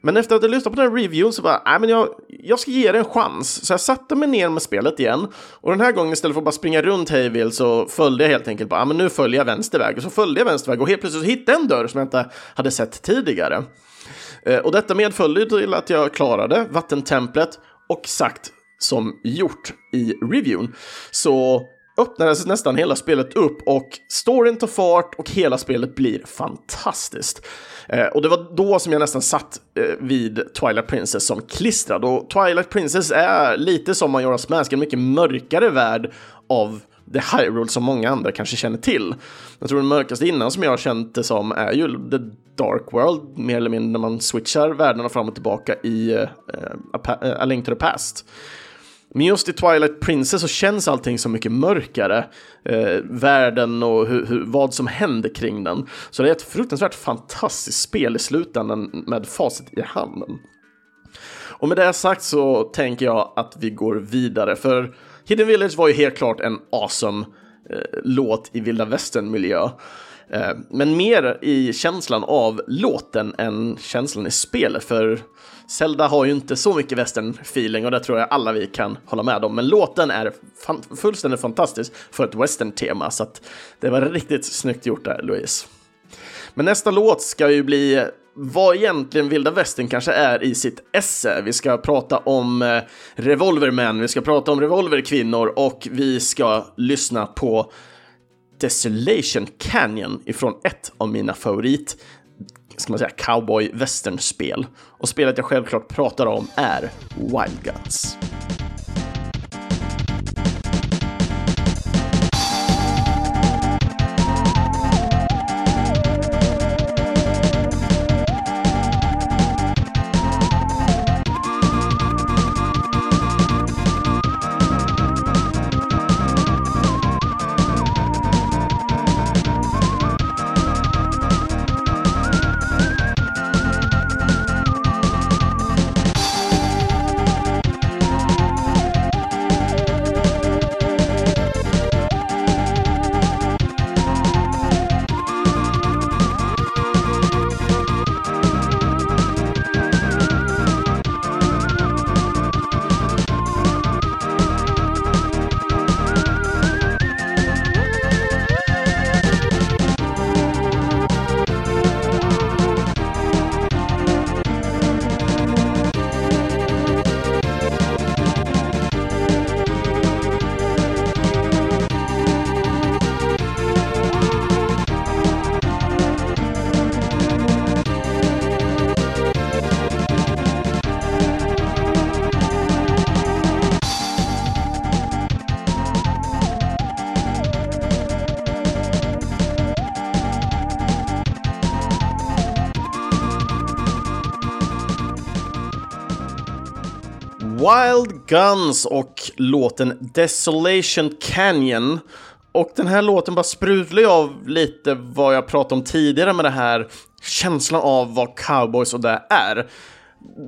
[0.00, 2.60] Men efter att ha lyssnat på den här reviewen så bara, nej men jag, jag
[2.60, 3.66] ska ge det en chans.
[3.66, 5.28] Så jag satte mig ner med spelet igen.
[5.34, 8.48] Och den här gången istället för att bara springa runt hejvilt så följde jag helt
[8.48, 9.96] enkelt bara, men nu följer jag vänster väg.
[9.96, 11.98] Och så följde jag vänster väg och helt plötsligt så hittade jag en dörr som
[11.98, 13.62] jag inte hade sett tidigare.
[14.42, 20.74] Eh, och detta medföljde till att jag klarade vattentemplet och sagt som gjort i reviewen.
[21.10, 21.66] Så
[21.96, 27.46] öppnades alltså nästan hela spelet upp och storyn tar fart och hela spelet blir fantastiskt.
[27.88, 32.04] Eh, och det var då som jag nästan satt eh, vid Twilight Princess som klistrad.
[32.04, 36.12] Och Twilight Princess är lite som Majora's Mask, en mycket mörkare värld
[36.48, 36.80] av
[37.12, 39.14] The Hyrule som många andra kanske känner till.
[39.58, 42.18] Jag tror den mörkaste innan som jag har känt det som är ju The
[42.56, 46.28] Dark World, mer eller mindre när man switchar världarna fram och tillbaka i eh, eh
[46.92, 48.24] A, eh, A Link to the Past.
[49.16, 52.24] Men just i Twilight Princess så känns allting så mycket mörkare.
[52.64, 55.86] Eh, världen och hur, hur, vad som händer kring den.
[56.10, 60.38] Så det är ett fruktansvärt fantastiskt spel i slutändan med facit i handen.
[61.58, 65.88] Och med det sagt så tänker jag att vi går vidare, för Hidden Village var
[65.88, 67.26] ju helt klart en awesome
[67.70, 69.70] eh, låt i vilda västern-miljö.
[70.30, 75.20] Eh, men mer i känslan av låten än känslan i spelet, för
[75.68, 79.22] Zelda har ju inte så mycket western-feeling och det tror jag alla vi kan hålla
[79.22, 79.54] med om.
[79.54, 80.32] Men låten är
[80.66, 83.42] fan fullständigt fantastisk för ett western-tema, så att
[83.80, 85.66] det var riktigt snyggt gjort där, Louise.
[86.54, 91.42] Men nästa låt ska ju bli vad egentligen vilda västern kanske är i sitt esse.
[91.44, 92.82] Vi ska prata om eh,
[93.14, 97.72] revolvermän, vi ska prata om revolverkvinnor och vi ska lyssna på
[98.58, 101.96] Desolation Canyon ifrån ett av mina favorit
[102.76, 104.66] ska man säga, cowboy western-spel.
[104.78, 108.18] Och spelet jag självklart pratar om är Wild Guns.
[198.26, 202.00] Guns och låten Desolation Canyon.
[202.52, 206.44] Och den här låten bara sprudlar ju av lite vad jag pratade om tidigare med
[206.44, 206.88] det här
[207.22, 209.66] känslan av vad cowboys och det är.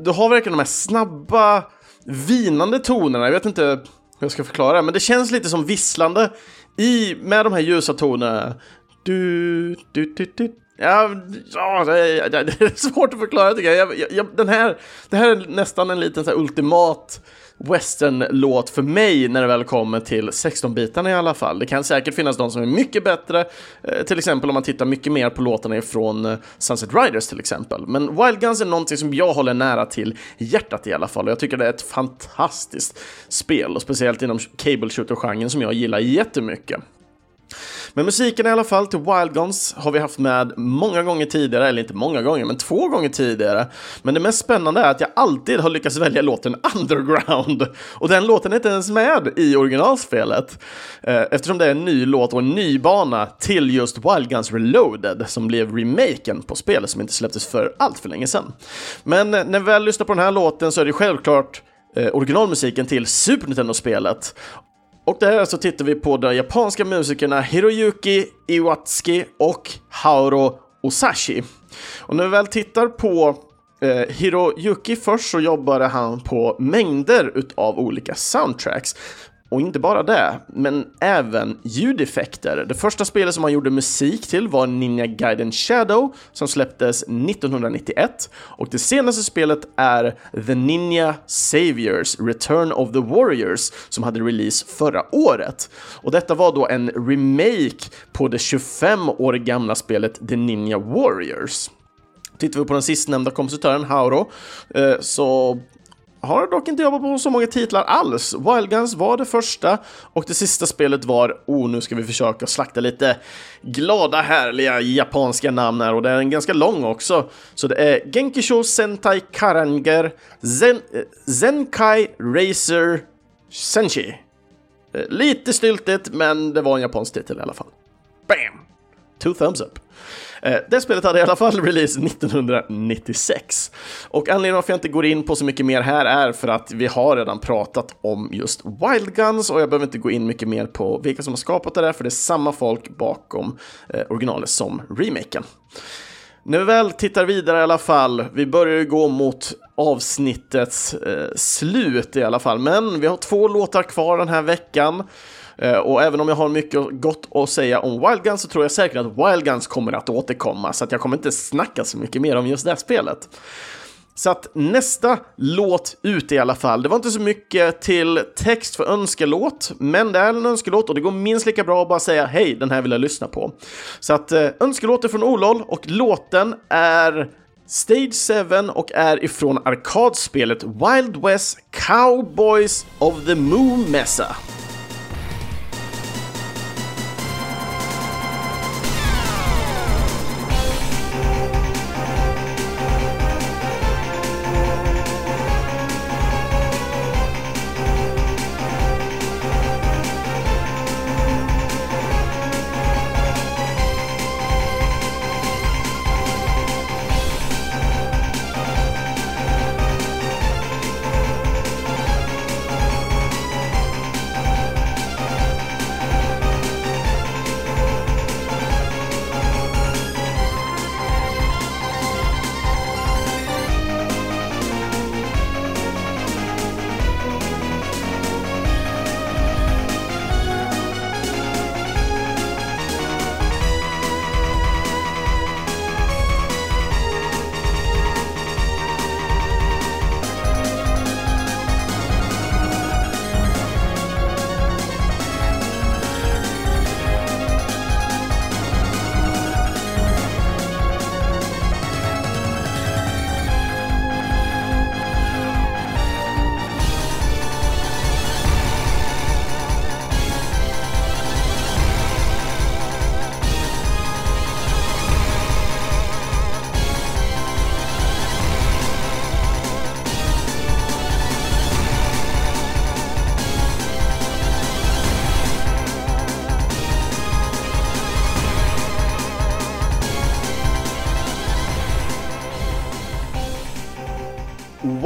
[0.04, 1.64] Du har verkligen de här snabba,
[2.04, 3.24] vinande tonerna.
[3.24, 3.80] Jag vet inte hur
[4.18, 6.30] jag ska förklara det, men det känns lite som visslande
[6.78, 8.54] i, med de här ljusa tonerna.
[9.02, 11.10] Du, du, du, du, Ja,
[11.52, 13.98] ja det, är, det, är svårt att förklara tycker jag.
[13.98, 17.20] jag, jag den här, det här är nästan en liten så ultimat
[17.58, 21.58] western-låt för mig när det väl kommer till 16-bitarna i alla fall.
[21.58, 23.44] Det kan säkert finnas de som är mycket bättre,
[23.82, 27.40] eh, till exempel om man tittar mycket mer på låtarna ifrån eh, Sunset Riders till
[27.40, 27.86] exempel.
[27.86, 31.30] Men Wild Guns är någonting som jag håller nära till hjärtat i alla fall och
[31.30, 35.98] jag tycker det är ett fantastiskt spel och speciellt inom cable shooter-genren som jag gillar
[35.98, 36.80] jättemycket.
[37.94, 41.68] Men musiken i alla fall till Wild Guns har vi haft med många gånger tidigare,
[41.68, 43.66] eller inte många gånger, men två gånger tidigare.
[44.02, 47.66] Men det mest spännande är att jag alltid har lyckats välja låten Underground.
[47.94, 50.58] Och den låten är inte ens med i originalspelet.
[51.02, 54.52] Eh, eftersom det är en ny låt och en ny bana till just Wild Guns
[54.52, 58.52] Reloaded som blev remaken på spelet som inte släpptes för allt för länge sedan.
[59.04, 61.62] Men eh, när vi väl lyssnar på den här låten så är det självklart
[61.96, 64.34] eh, originalmusiken till Super Nintendo-spelet.
[65.08, 71.42] Och det här så tittar vi på de japanska musikerna Hiroyuki Iwatsuki och Hauro Osashi.
[72.00, 73.36] Och när vi väl tittar på
[73.80, 78.96] eh, Hiroyuki först så jobbade han på mängder utav olika soundtracks.
[79.50, 82.64] Och inte bara det, men även ljudeffekter.
[82.68, 88.30] Det första spelet som han gjorde musik till var Ninja Gaiden Shadow som släpptes 1991
[88.34, 90.14] och det senaste spelet är
[90.46, 95.70] The Ninja Saviors Return of the Warriors som hade release förra året.
[96.02, 101.70] Och detta var då en remake på det 25 år gamla spelet The Ninja Warriors.
[102.38, 104.30] Tittar vi på den sistnämnda kompositören, Hauro,
[104.74, 105.59] eh, så
[106.20, 108.34] har dock inte jobbat på så många titlar alls.
[108.34, 109.78] Wild Guns var det första
[110.12, 113.16] och det sista spelet var, oh nu ska vi försöka slakta lite
[113.62, 117.30] glada härliga japanska namn här och det är en ganska lång också.
[117.54, 120.12] Så det är Genkisho Sentai Karanger
[120.58, 123.00] Zen, eh, Zenkai Racer
[123.50, 124.14] Senshi.
[124.92, 127.68] Eh, lite styltigt men det var en japansk titel i alla fall.
[128.26, 128.58] Bam!
[129.18, 129.78] Two thumbs up.
[130.43, 133.70] Eh, det spelet hade i alla fall release 1996.
[134.09, 136.49] Och anledningen till att jag inte går in på så mycket mer här är för
[136.49, 140.26] att vi har redan pratat om just Wild Guns och jag behöver inte gå in
[140.26, 143.59] mycket mer på vilka som har skapat det där, för det är samma folk bakom
[143.89, 145.45] eh, originalet som remaken.
[146.43, 151.28] När vi väl tittar vidare i alla fall, vi börjar ju gå mot avsnittets eh,
[151.36, 155.03] slut i alla fall, men vi har två låtar kvar den här veckan.
[155.59, 158.64] Eh, och även om jag har mycket gott att säga om Wild Guns så tror
[158.64, 161.98] jag säkert att Wild Guns kommer att återkomma, så att jag kommer inte snacka så
[161.98, 163.28] mycket mer om just det här spelet.
[164.14, 166.82] Så att nästa låt ut i alla fall.
[166.82, 170.94] Det var inte så mycket till text för önskelåt, men det är en önskelåt och
[170.94, 173.52] det går minst lika bra att bara säga hej, den här vill jag lyssna på.
[174.00, 174.48] Så att eh,
[175.11, 177.30] från Olol och låten är
[177.66, 184.36] Stage 7 och är ifrån arkadspelet Wild West Cowboys of the Moon Mesa.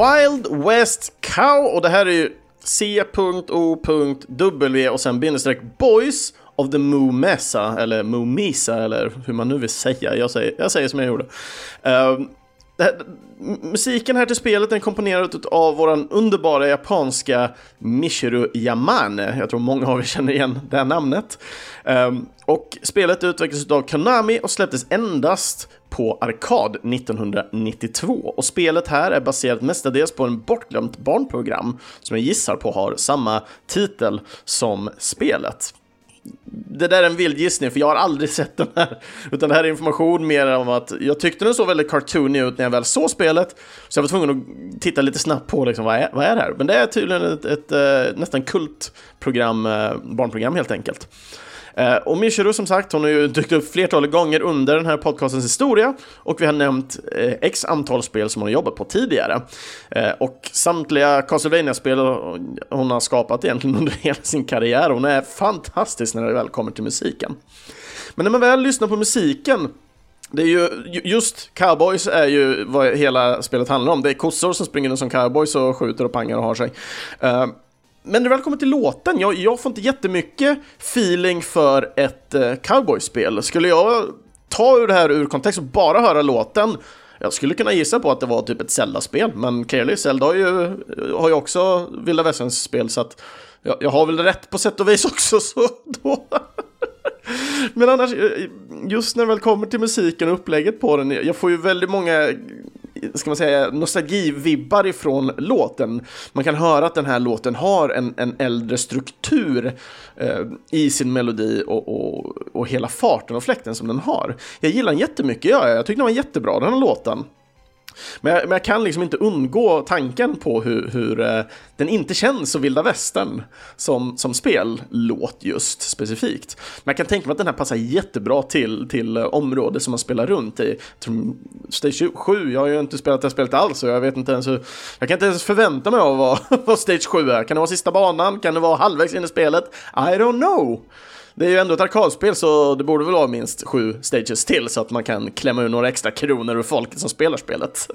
[0.03, 2.30] Wild West Cow och det här är ju
[2.64, 4.09] C.O.W
[4.88, 9.59] och sen bindestreck Boys of the Moo Mesa, eller Moo Misa, eller hur man nu
[9.59, 10.16] vill säga.
[10.16, 11.24] Jag säger, jag säger som jag gjorde.
[11.24, 12.20] Uh,
[12.79, 13.03] här,
[13.62, 19.37] musiken här till spelet är komponerad av våran underbara japanska Michiru Yamane.
[19.39, 21.39] Jag tror många av er känner igen det namnet.
[21.85, 28.35] Um, och spelet utvecklades av Konami och släpptes endast på arkad 1992.
[28.37, 32.95] Och spelet här är baserat mestadels på en bortglömt barnprogram som jag gissar på har
[32.97, 35.75] samma titel som spelet
[36.79, 38.99] det där är en vild gissning, för jag har aldrig sett den här.
[39.33, 42.59] Utan det här är information mer om att jag tyckte den såg väldigt cartoony ut
[42.59, 43.57] när jag väl såg spelet.
[43.89, 46.43] Så jag var tvungen att titta lite snabbt på liksom, vad, är, vad är det
[46.43, 46.55] här?
[46.59, 51.09] Men det är tydligen ett, ett, ett nästan kultprogram, eh, barnprogram helt enkelt.
[51.75, 54.97] Eh, och Michiru som sagt, hon har ju dykt upp flertalet gånger under den här
[54.97, 58.85] podcastens historia och vi har nämnt eh, x antal spel som hon har jobbat på
[58.85, 59.43] tidigare.
[59.91, 61.99] Eh, och samtliga Castlevania-spel
[62.70, 64.91] hon har skapat egentligen under hela sin karriär.
[64.91, 67.37] Hon är fantastisk när det väl kommer till musiken.
[68.14, 69.68] Men när man väl lyssnar på musiken
[70.33, 70.68] det är ju,
[71.05, 74.03] just cowboys är ju vad hela spelet handlar om.
[74.03, 76.73] Det är kossor som springer runt som cowboys och skjuter och pangar och har sig.
[77.20, 77.47] Eh,
[78.03, 82.34] men när det väl kommer till låten, jag, jag får inte jättemycket feeling för ett
[82.34, 83.42] eh, cowboyspel.
[83.42, 84.05] Skulle jag
[84.48, 86.76] ta ur det här ur kontext och bara höra låten,
[87.18, 90.34] jag skulle kunna gissa på att det var typ ett Zelda-spel, men clearly, Zelda har
[90.34, 90.76] ju,
[91.14, 93.22] har ju också Vilda Västerns spel, så att
[93.62, 96.26] jag, jag, har väl rätt på sätt och vis också, så då...
[97.74, 98.30] men annars, eh,
[98.88, 101.90] just när det väl kommer till musiken och upplägget på den, jag får ju väldigt
[101.90, 102.32] många
[103.14, 106.07] ska man säga, nostalgivibbar ifrån låten.
[106.32, 109.72] Man kan höra att den här låten har en, en äldre struktur
[110.16, 110.40] eh,
[110.70, 114.36] i sin melodi och, och, och hela farten och fläkten som den har.
[114.61, 117.24] Jag gillar den jättemycket, ja, jag tycker den var jättebra den här låten.
[118.20, 121.43] Men jag, men jag, kan liksom inte undgå tanken på hur, hur eh,
[121.76, 123.43] den inte känns så vilda västern
[123.76, 126.57] som, som spellåt just specifikt.
[126.84, 129.90] Men jag kan tänka mig att den här passar jättebra till, till eh, område som
[129.90, 130.78] man spelar runt i.
[131.68, 134.32] Stage 7, jag har ju inte spelat det här spelet alls så jag vet inte
[134.32, 134.64] ens hur,
[134.99, 137.45] Jag kan inte ens förvänta mig av vad, vad Stage 7 är.
[137.45, 138.40] Kan det vara sista banan?
[138.40, 139.64] Kan det vara halvvägs in i spelet?
[139.97, 140.80] I don't know!
[141.35, 144.68] Det är ju ändå ett arkadspel så det borde väl vara minst sju stages till
[144.68, 147.89] så att man kan klämma ur några extra kronor ur folket som spelar spelet.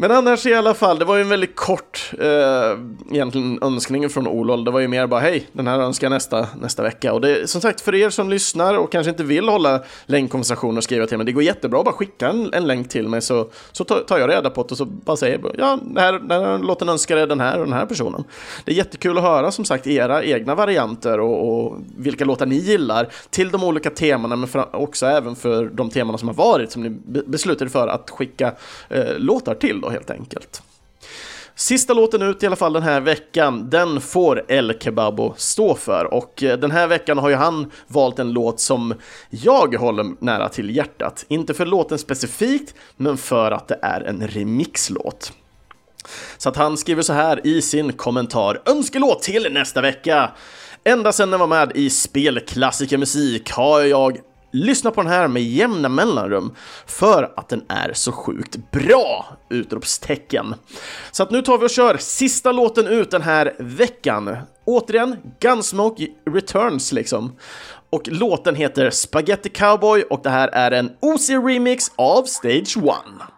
[0.00, 2.78] Men annars i alla fall, det var ju en väldigt kort eh,
[3.10, 4.64] egentligen önskning från Olol.
[4.64, 7.12] Det var ju mer bara hej, den här önskar nästa, nästa vecka.
[7.12, 10.84] Och det som sagt för er som lyssnar och kanske inte vill hålla länkkonversationer och
[10.84, 13.50] skriva till mig, det går jättebra att bara skicka en, en länk till mig så,
[13.72, 16.58] så tar jag reda på det och så bara säger ja, den här, den här
[16.58, 18.24] låten önskar jag den här och den här personen.
[18.64, 22.56] Det är jättekul att höra som sagt era egna varianter och, och vilka låtar ni
[22.56, 26.72] gillar till de olika temana, men för, också även för de temana som har varit
[26.72, 26.90] som ni
[27.26, 28.52] beslutade för att skicka
[28.88, 29.80] eh, låtar till.
[29.80, 30.62] Då helt enkelt.
[31.54, 36.14] Sista låten ut i alla fall den här veckan, den får El Kebabo stå för
[36.14, 38.94] och eh, den här veckan har ju han valt en låt som
[39.30, 41.24] jag håller nära till hjärtat.
[41.28, 45.32] Inte för låten specifikt, men för att det är en remixlåt.
[46.38, 50.30] Så att han skriver så här i sin kommentar, önskelåt till nästa vecka.
[50.84, 54.18] Ända sedan den var med i Spelklassikermusik har jag
[54.50, 56.54] Lyssna på den här med jämna mellanrum
[56.86, 59.26] för att den är så sjukt bra!
[59.50, 60.54] Utropstecken.
[61.10, 64.36] Så att nu tar vi och kör sista låten ut den här veckan.
[64.64, 67.36] Återigen, Gunsmoke Returns liksom.
[67.90, 73.37] Och låten heter Spaghetti Cowboy och det här är en OC remix av Stage 1.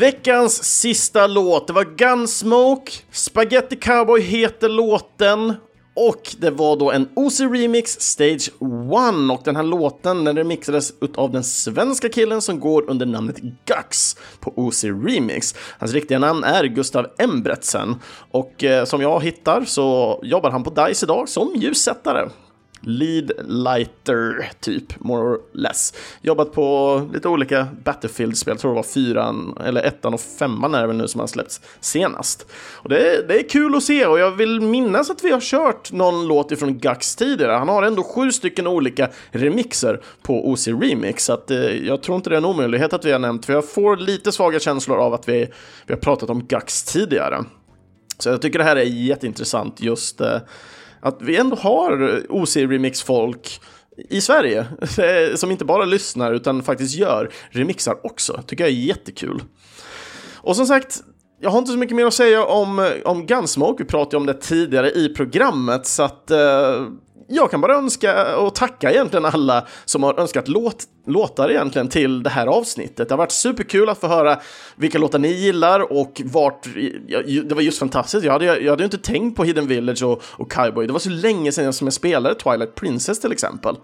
[0.00, 5.54] Veckans sista låt, det var Gunsmoke, Spaghetti Cowboy heter låten.
[5.94, 10.92] Och det var då en OC Remix Stage 1 och den här låten den remixades
[11.16, 15.54] av den svenska killen som går under namnet Gux på OC Remix.
[15.78, 17.96] Hans riktiga namn är Gustav Embretsen.
[18.30, 22.28] Och eh, som jag hittar så jobbar han på DICE idag som ljussättare
[22.80, 25.94] lead lighter, typ, more or less.
[26.22, 30.86] Jobbat på lite olika Battlefield-spel, tror det var fyran, eller ettan och femman är det
[30.86, 32.46] väl nu som har släppts senast.
[32.72, 35.40] Och det, är, det är kul att se och jag vill minnas att vi har
[35.40, 37.52] kört någon låt ifrån Gux tidigare.
[37.52, 42.16] Han har ändå sju stycken olika remixer på OC Remix, så att, eh, jag tror
[42.16, 44.98] inte det är en omöjlighet att vi har nämnt, för jag får lite svaga känslor
[44.98, 45.46] av att vi,
[45.86, 47.44] vi har pratat om Gux tidigare.
[48.18, 50.38] Så jag tycker det här är jätteintressant, just eh,
[51.00, 53.60] att vi ändå har OC-remix-folk
[54.08, 54.66] i Sverige
[55.36, 58.42] som inte bara lyssnar utan faktiskt gör remixar också.
[58.46, 59.42] Tycker jag är jättekul.
[60.36, 61.02] Och som sagt,
[61.40, 63.82] jag har inte så mycket mer att säga om, om Gunsmoke.
[63.82, 66.86] Vi pratade om det tidigare i programmet så att eh,
[67.28, 72.22] jag kan bara önska och tacka egentligen alla som har önskat låt, låtar egentligen till
[72.22, 73.08] det här avsnittet.
[73.08, 74.38] Det har varit superkul att få höra
[74.76, 76.66] vilka låtar ni gillar och vart...
[77.44, 78.24] Det var just fantastiskt.
[78.24, 80.86] Jag hade, jag hade ju inte tänkt på Hidden Village och, och Cowboy.
[80.86, 83.76] Det var så länge sedan som jag spelade Twilight Princess till exempel.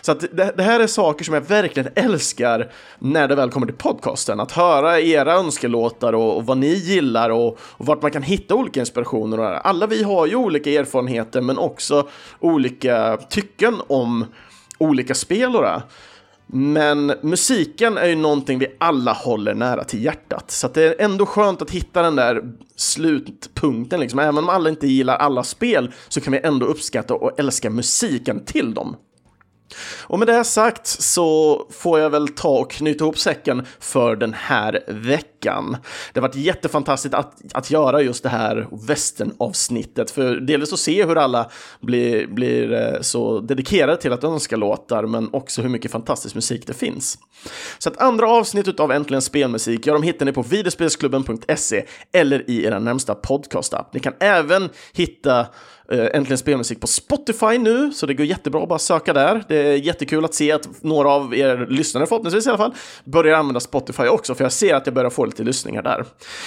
[0.00, 3.66] Så att det, det här är saker som jag verkligen älskar när det väl kommer
[3.66, 4.40] till podcasten.
[4.40, 8.54] Att höra era önskelåtar och, och vad ni gillar och, och vart man kan hitta
[8.54, 9.40] olika inspirationer.
[9.40, 12.08] Och alla vi har ju olika erfarenheter men också
[12.40, 12.83] olika
[13.30, 14.24] tycken om
[14.78, 15.82] olika spel och det.
[16.46, 20.50] Men musiken är ju någonting vi alla håller nära till hjärtat.
[20.50, 22.42] Så det är ändå skönt att hitta den där
[22.76, 24.00] slutpunkten.
[24.00, 24.18] Liksom.
[24.18, 28.44] Även om alla inte gillar alla spel så kan vi ändå uppskatta och älska musiken
[28.44, 28.96] till dem.
[30.02, 34.34] Och med det sagt så får jag väl ta och knyta ihop säcken för den
[34.34, 35.76] här veckan.
[36.12, 41.06] Det har varit jättefantastiskt att, att göra just det här västernavsnittet, för delvis att se
[41.06, 41.50] hur alla
[41.80, 46.66] blir, blir eh, så dedikerade till att önska låtar, men också hur mycket fantastisk musik
[46.66, 47.18] det finns.
[47.78, 52.64] Så att andra avsnittet av Äntligen Spelmusik, ja, de hittar ni på videospelsklubben.se eller i
[52.64, 53.94] er närmsta podcastapp.
[53.94, 55.46] Ni kan även hitta
[55.92, 59.44] Eh, äntligen spelmusik på Spotify nu, så det går jättebra att bara söka där.
[59.48, 62.74] Det är jättekul att se att några av er lyssnare, förhoppningsvis i alla fall,
[63.04, 66.04] börjar använda Spotify också, för jag ser att jag börjar få lite lyssningar där.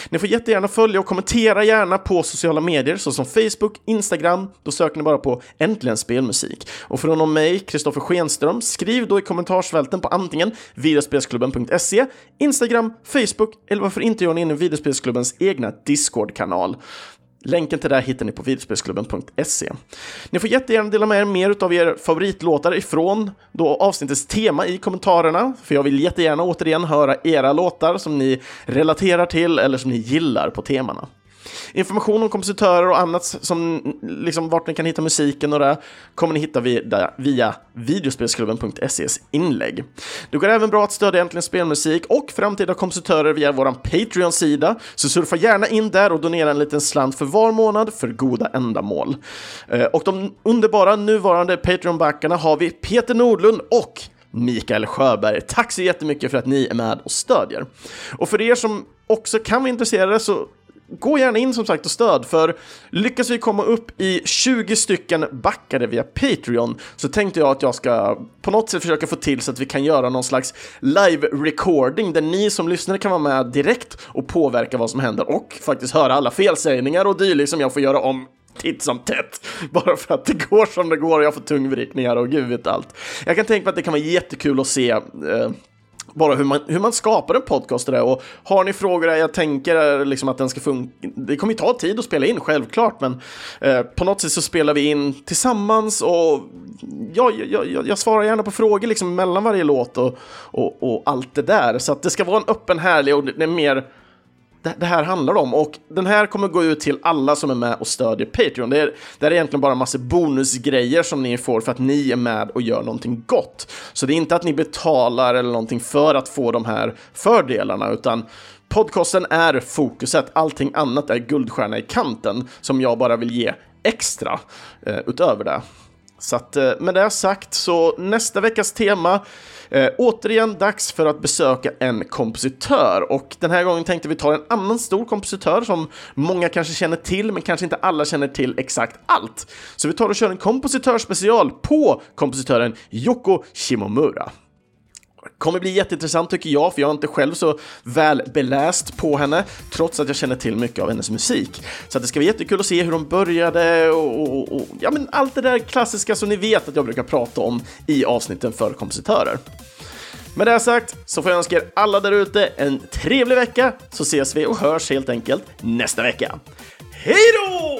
[0.09, 4.47] Ni får jättegärna följa och kommentera gärna på sociala medier, såsom Facebook, Instagram.
[4.63, 6.69] Då söker ni bara på Äntligen Spelmusik.
[6.81, 12.05] Och från och mig, Kristoffer Schenström, skriv då i kommentarsfälten på antingen videospelsklubben.se,
[12.39, 16.75] Instagram, Facebook eller varför inte gör ni in i videospelsklubbens egna Discord-kanal.
[17.43, 19.71] Länken till det hittar ni på videospelsklubben.se.
[20.29, 24.77] Ni får jättegärna dela med er mer av er favoritlåtar ifrån då avsnittets tema i
[24.77, 29.91] kommentarerna, för jag vill jättegärna återigen höra era låtar som ni relaterar till eller som
[29.91, 31.07] ni gillar på temana.
[31.73, 35.77] Information om kompositörer och annat som liksom vart ni kan hitta musiken och det
[36.15, 39.83] kommer ni hitta via, via videospelsklubben.ses inlägg.
[40.31, 45.09] Det går även bra att stödja Äntligen Spelmusik och framtida kompositörer via vår Patreon-sida, så
[45.09, 49.15] surfa gärna in där och donera en liten slant för var månad för goda ändamål.
[49.67, 55.41] Eh, och de underbara nuvarande Patreon-backarna har vi Peter Nordlund och Mikael Sjöberg.
[55.41, 57.65] Tack så jättemycket för att ni är med och stödjer.
[58.17, 60.47] Och för er som också kan vara intresserade så
[60.89, 62.55] gå gärna in som sagt och stöd, för
[62.89, 67.75] lyckas vi komma upp i 20 stycken backare via Patreon så tänkte jag att jag
[67.75, 71.27] ska på något sätt försöka få till så att vi kan göra någon slags live
[71.27, 75.59] recording där ni som lyssnare kan vara med direkt och påverka vad som händer och
[75.61, 78.27] faktiskt höra alla felsägningar och dylikt som jag får göra om
[78.57, 79.47] titt som tätt.
[79.71, 82.67] Bara för att det går som det går och jag får tungvrickningar och gud vet
[82.67, 82.97] allt.
[83.25, 85.01] Jag kan tänka mig att det kan vara jättekul att se eh,
[86.17, 88.01] bara hur man, hur man skapar en podcast och det.
[88.01, 90.93] Och har ni frågor, jag tänker liksom att den ska funka.
[91.15, 93.21] Det kommer ju ta tid att spela in, självklart, men
[93.61, 96.41] eh, på något sätt så spelar vi in tillsammans och
[97.13, 100.17] ja, jag, jag, jag svarar gärna på frågor liksom mellan varje låt och,
[100.51, 101.79] och, och allt det där.
[101.79, 103.83] Så att det ska vara en öppen, härlig och det är mer
[104.61, 105.53] det, det, här handlar om.
[105.53, 108.69] Och den här kommer gå ut till alla som är med och stödjer Patreon.
[108.69, 112.11] Det är, det är egentligen bara en massa bonusgrejer som ni får för att ni
[112.11, 113.71] är med och gör någonting gott.
[113.93, 117.89] Så det är inte att ni betalar eller någonting för att få de här fördelarna,
[117.89, 118.25] utan
[118.69, 120.25] podcasten är fokuset.
[120.33, 123.53] Allting annat är guldstjärna i kanten som jag bara vill ge
[123.83, 124.39] extra
[124.81, 125.61] eh, utöver det.
[126.19, 129.19] Så att eh, med det sagt så nästa veckas tema
[129.69, 134.33] Eh, återigen dags för att besöka en kompositör och den här gången tänkte vi ta
[134.33, 138.59] en annan stor kompositör som många kanske känner till, men kanske inte alla känner till
[138.59, 139.51] exakt allt.
[139.75, 144.31] Så vi tar och kör en kompositörspecial på kompositören Yoko Shimomura
[145.37, 149.43] kommer bli jätteintressant tycker jag, för jag är inte själv så väl beläst på henne,
[149.71, 151.63] trots att jag känner till mycket av hennes musik.
[151.87, 155.09] Så det ska bli jättekul att se hur de började och, och, och ja, men
[155.11, 158.73] allt det där klassiska som ni vet att jag brukar prata om i avsnitten för
[158.73, 159.37] kompositörer.
[160.35, 164.03] Med det sagt så får jag önska er alla där ute en trevlig vecka så
[164.03, 166.39] ses vi och hörs helt enkelt nästa vecka.
[166.91, 167.77] Hej då!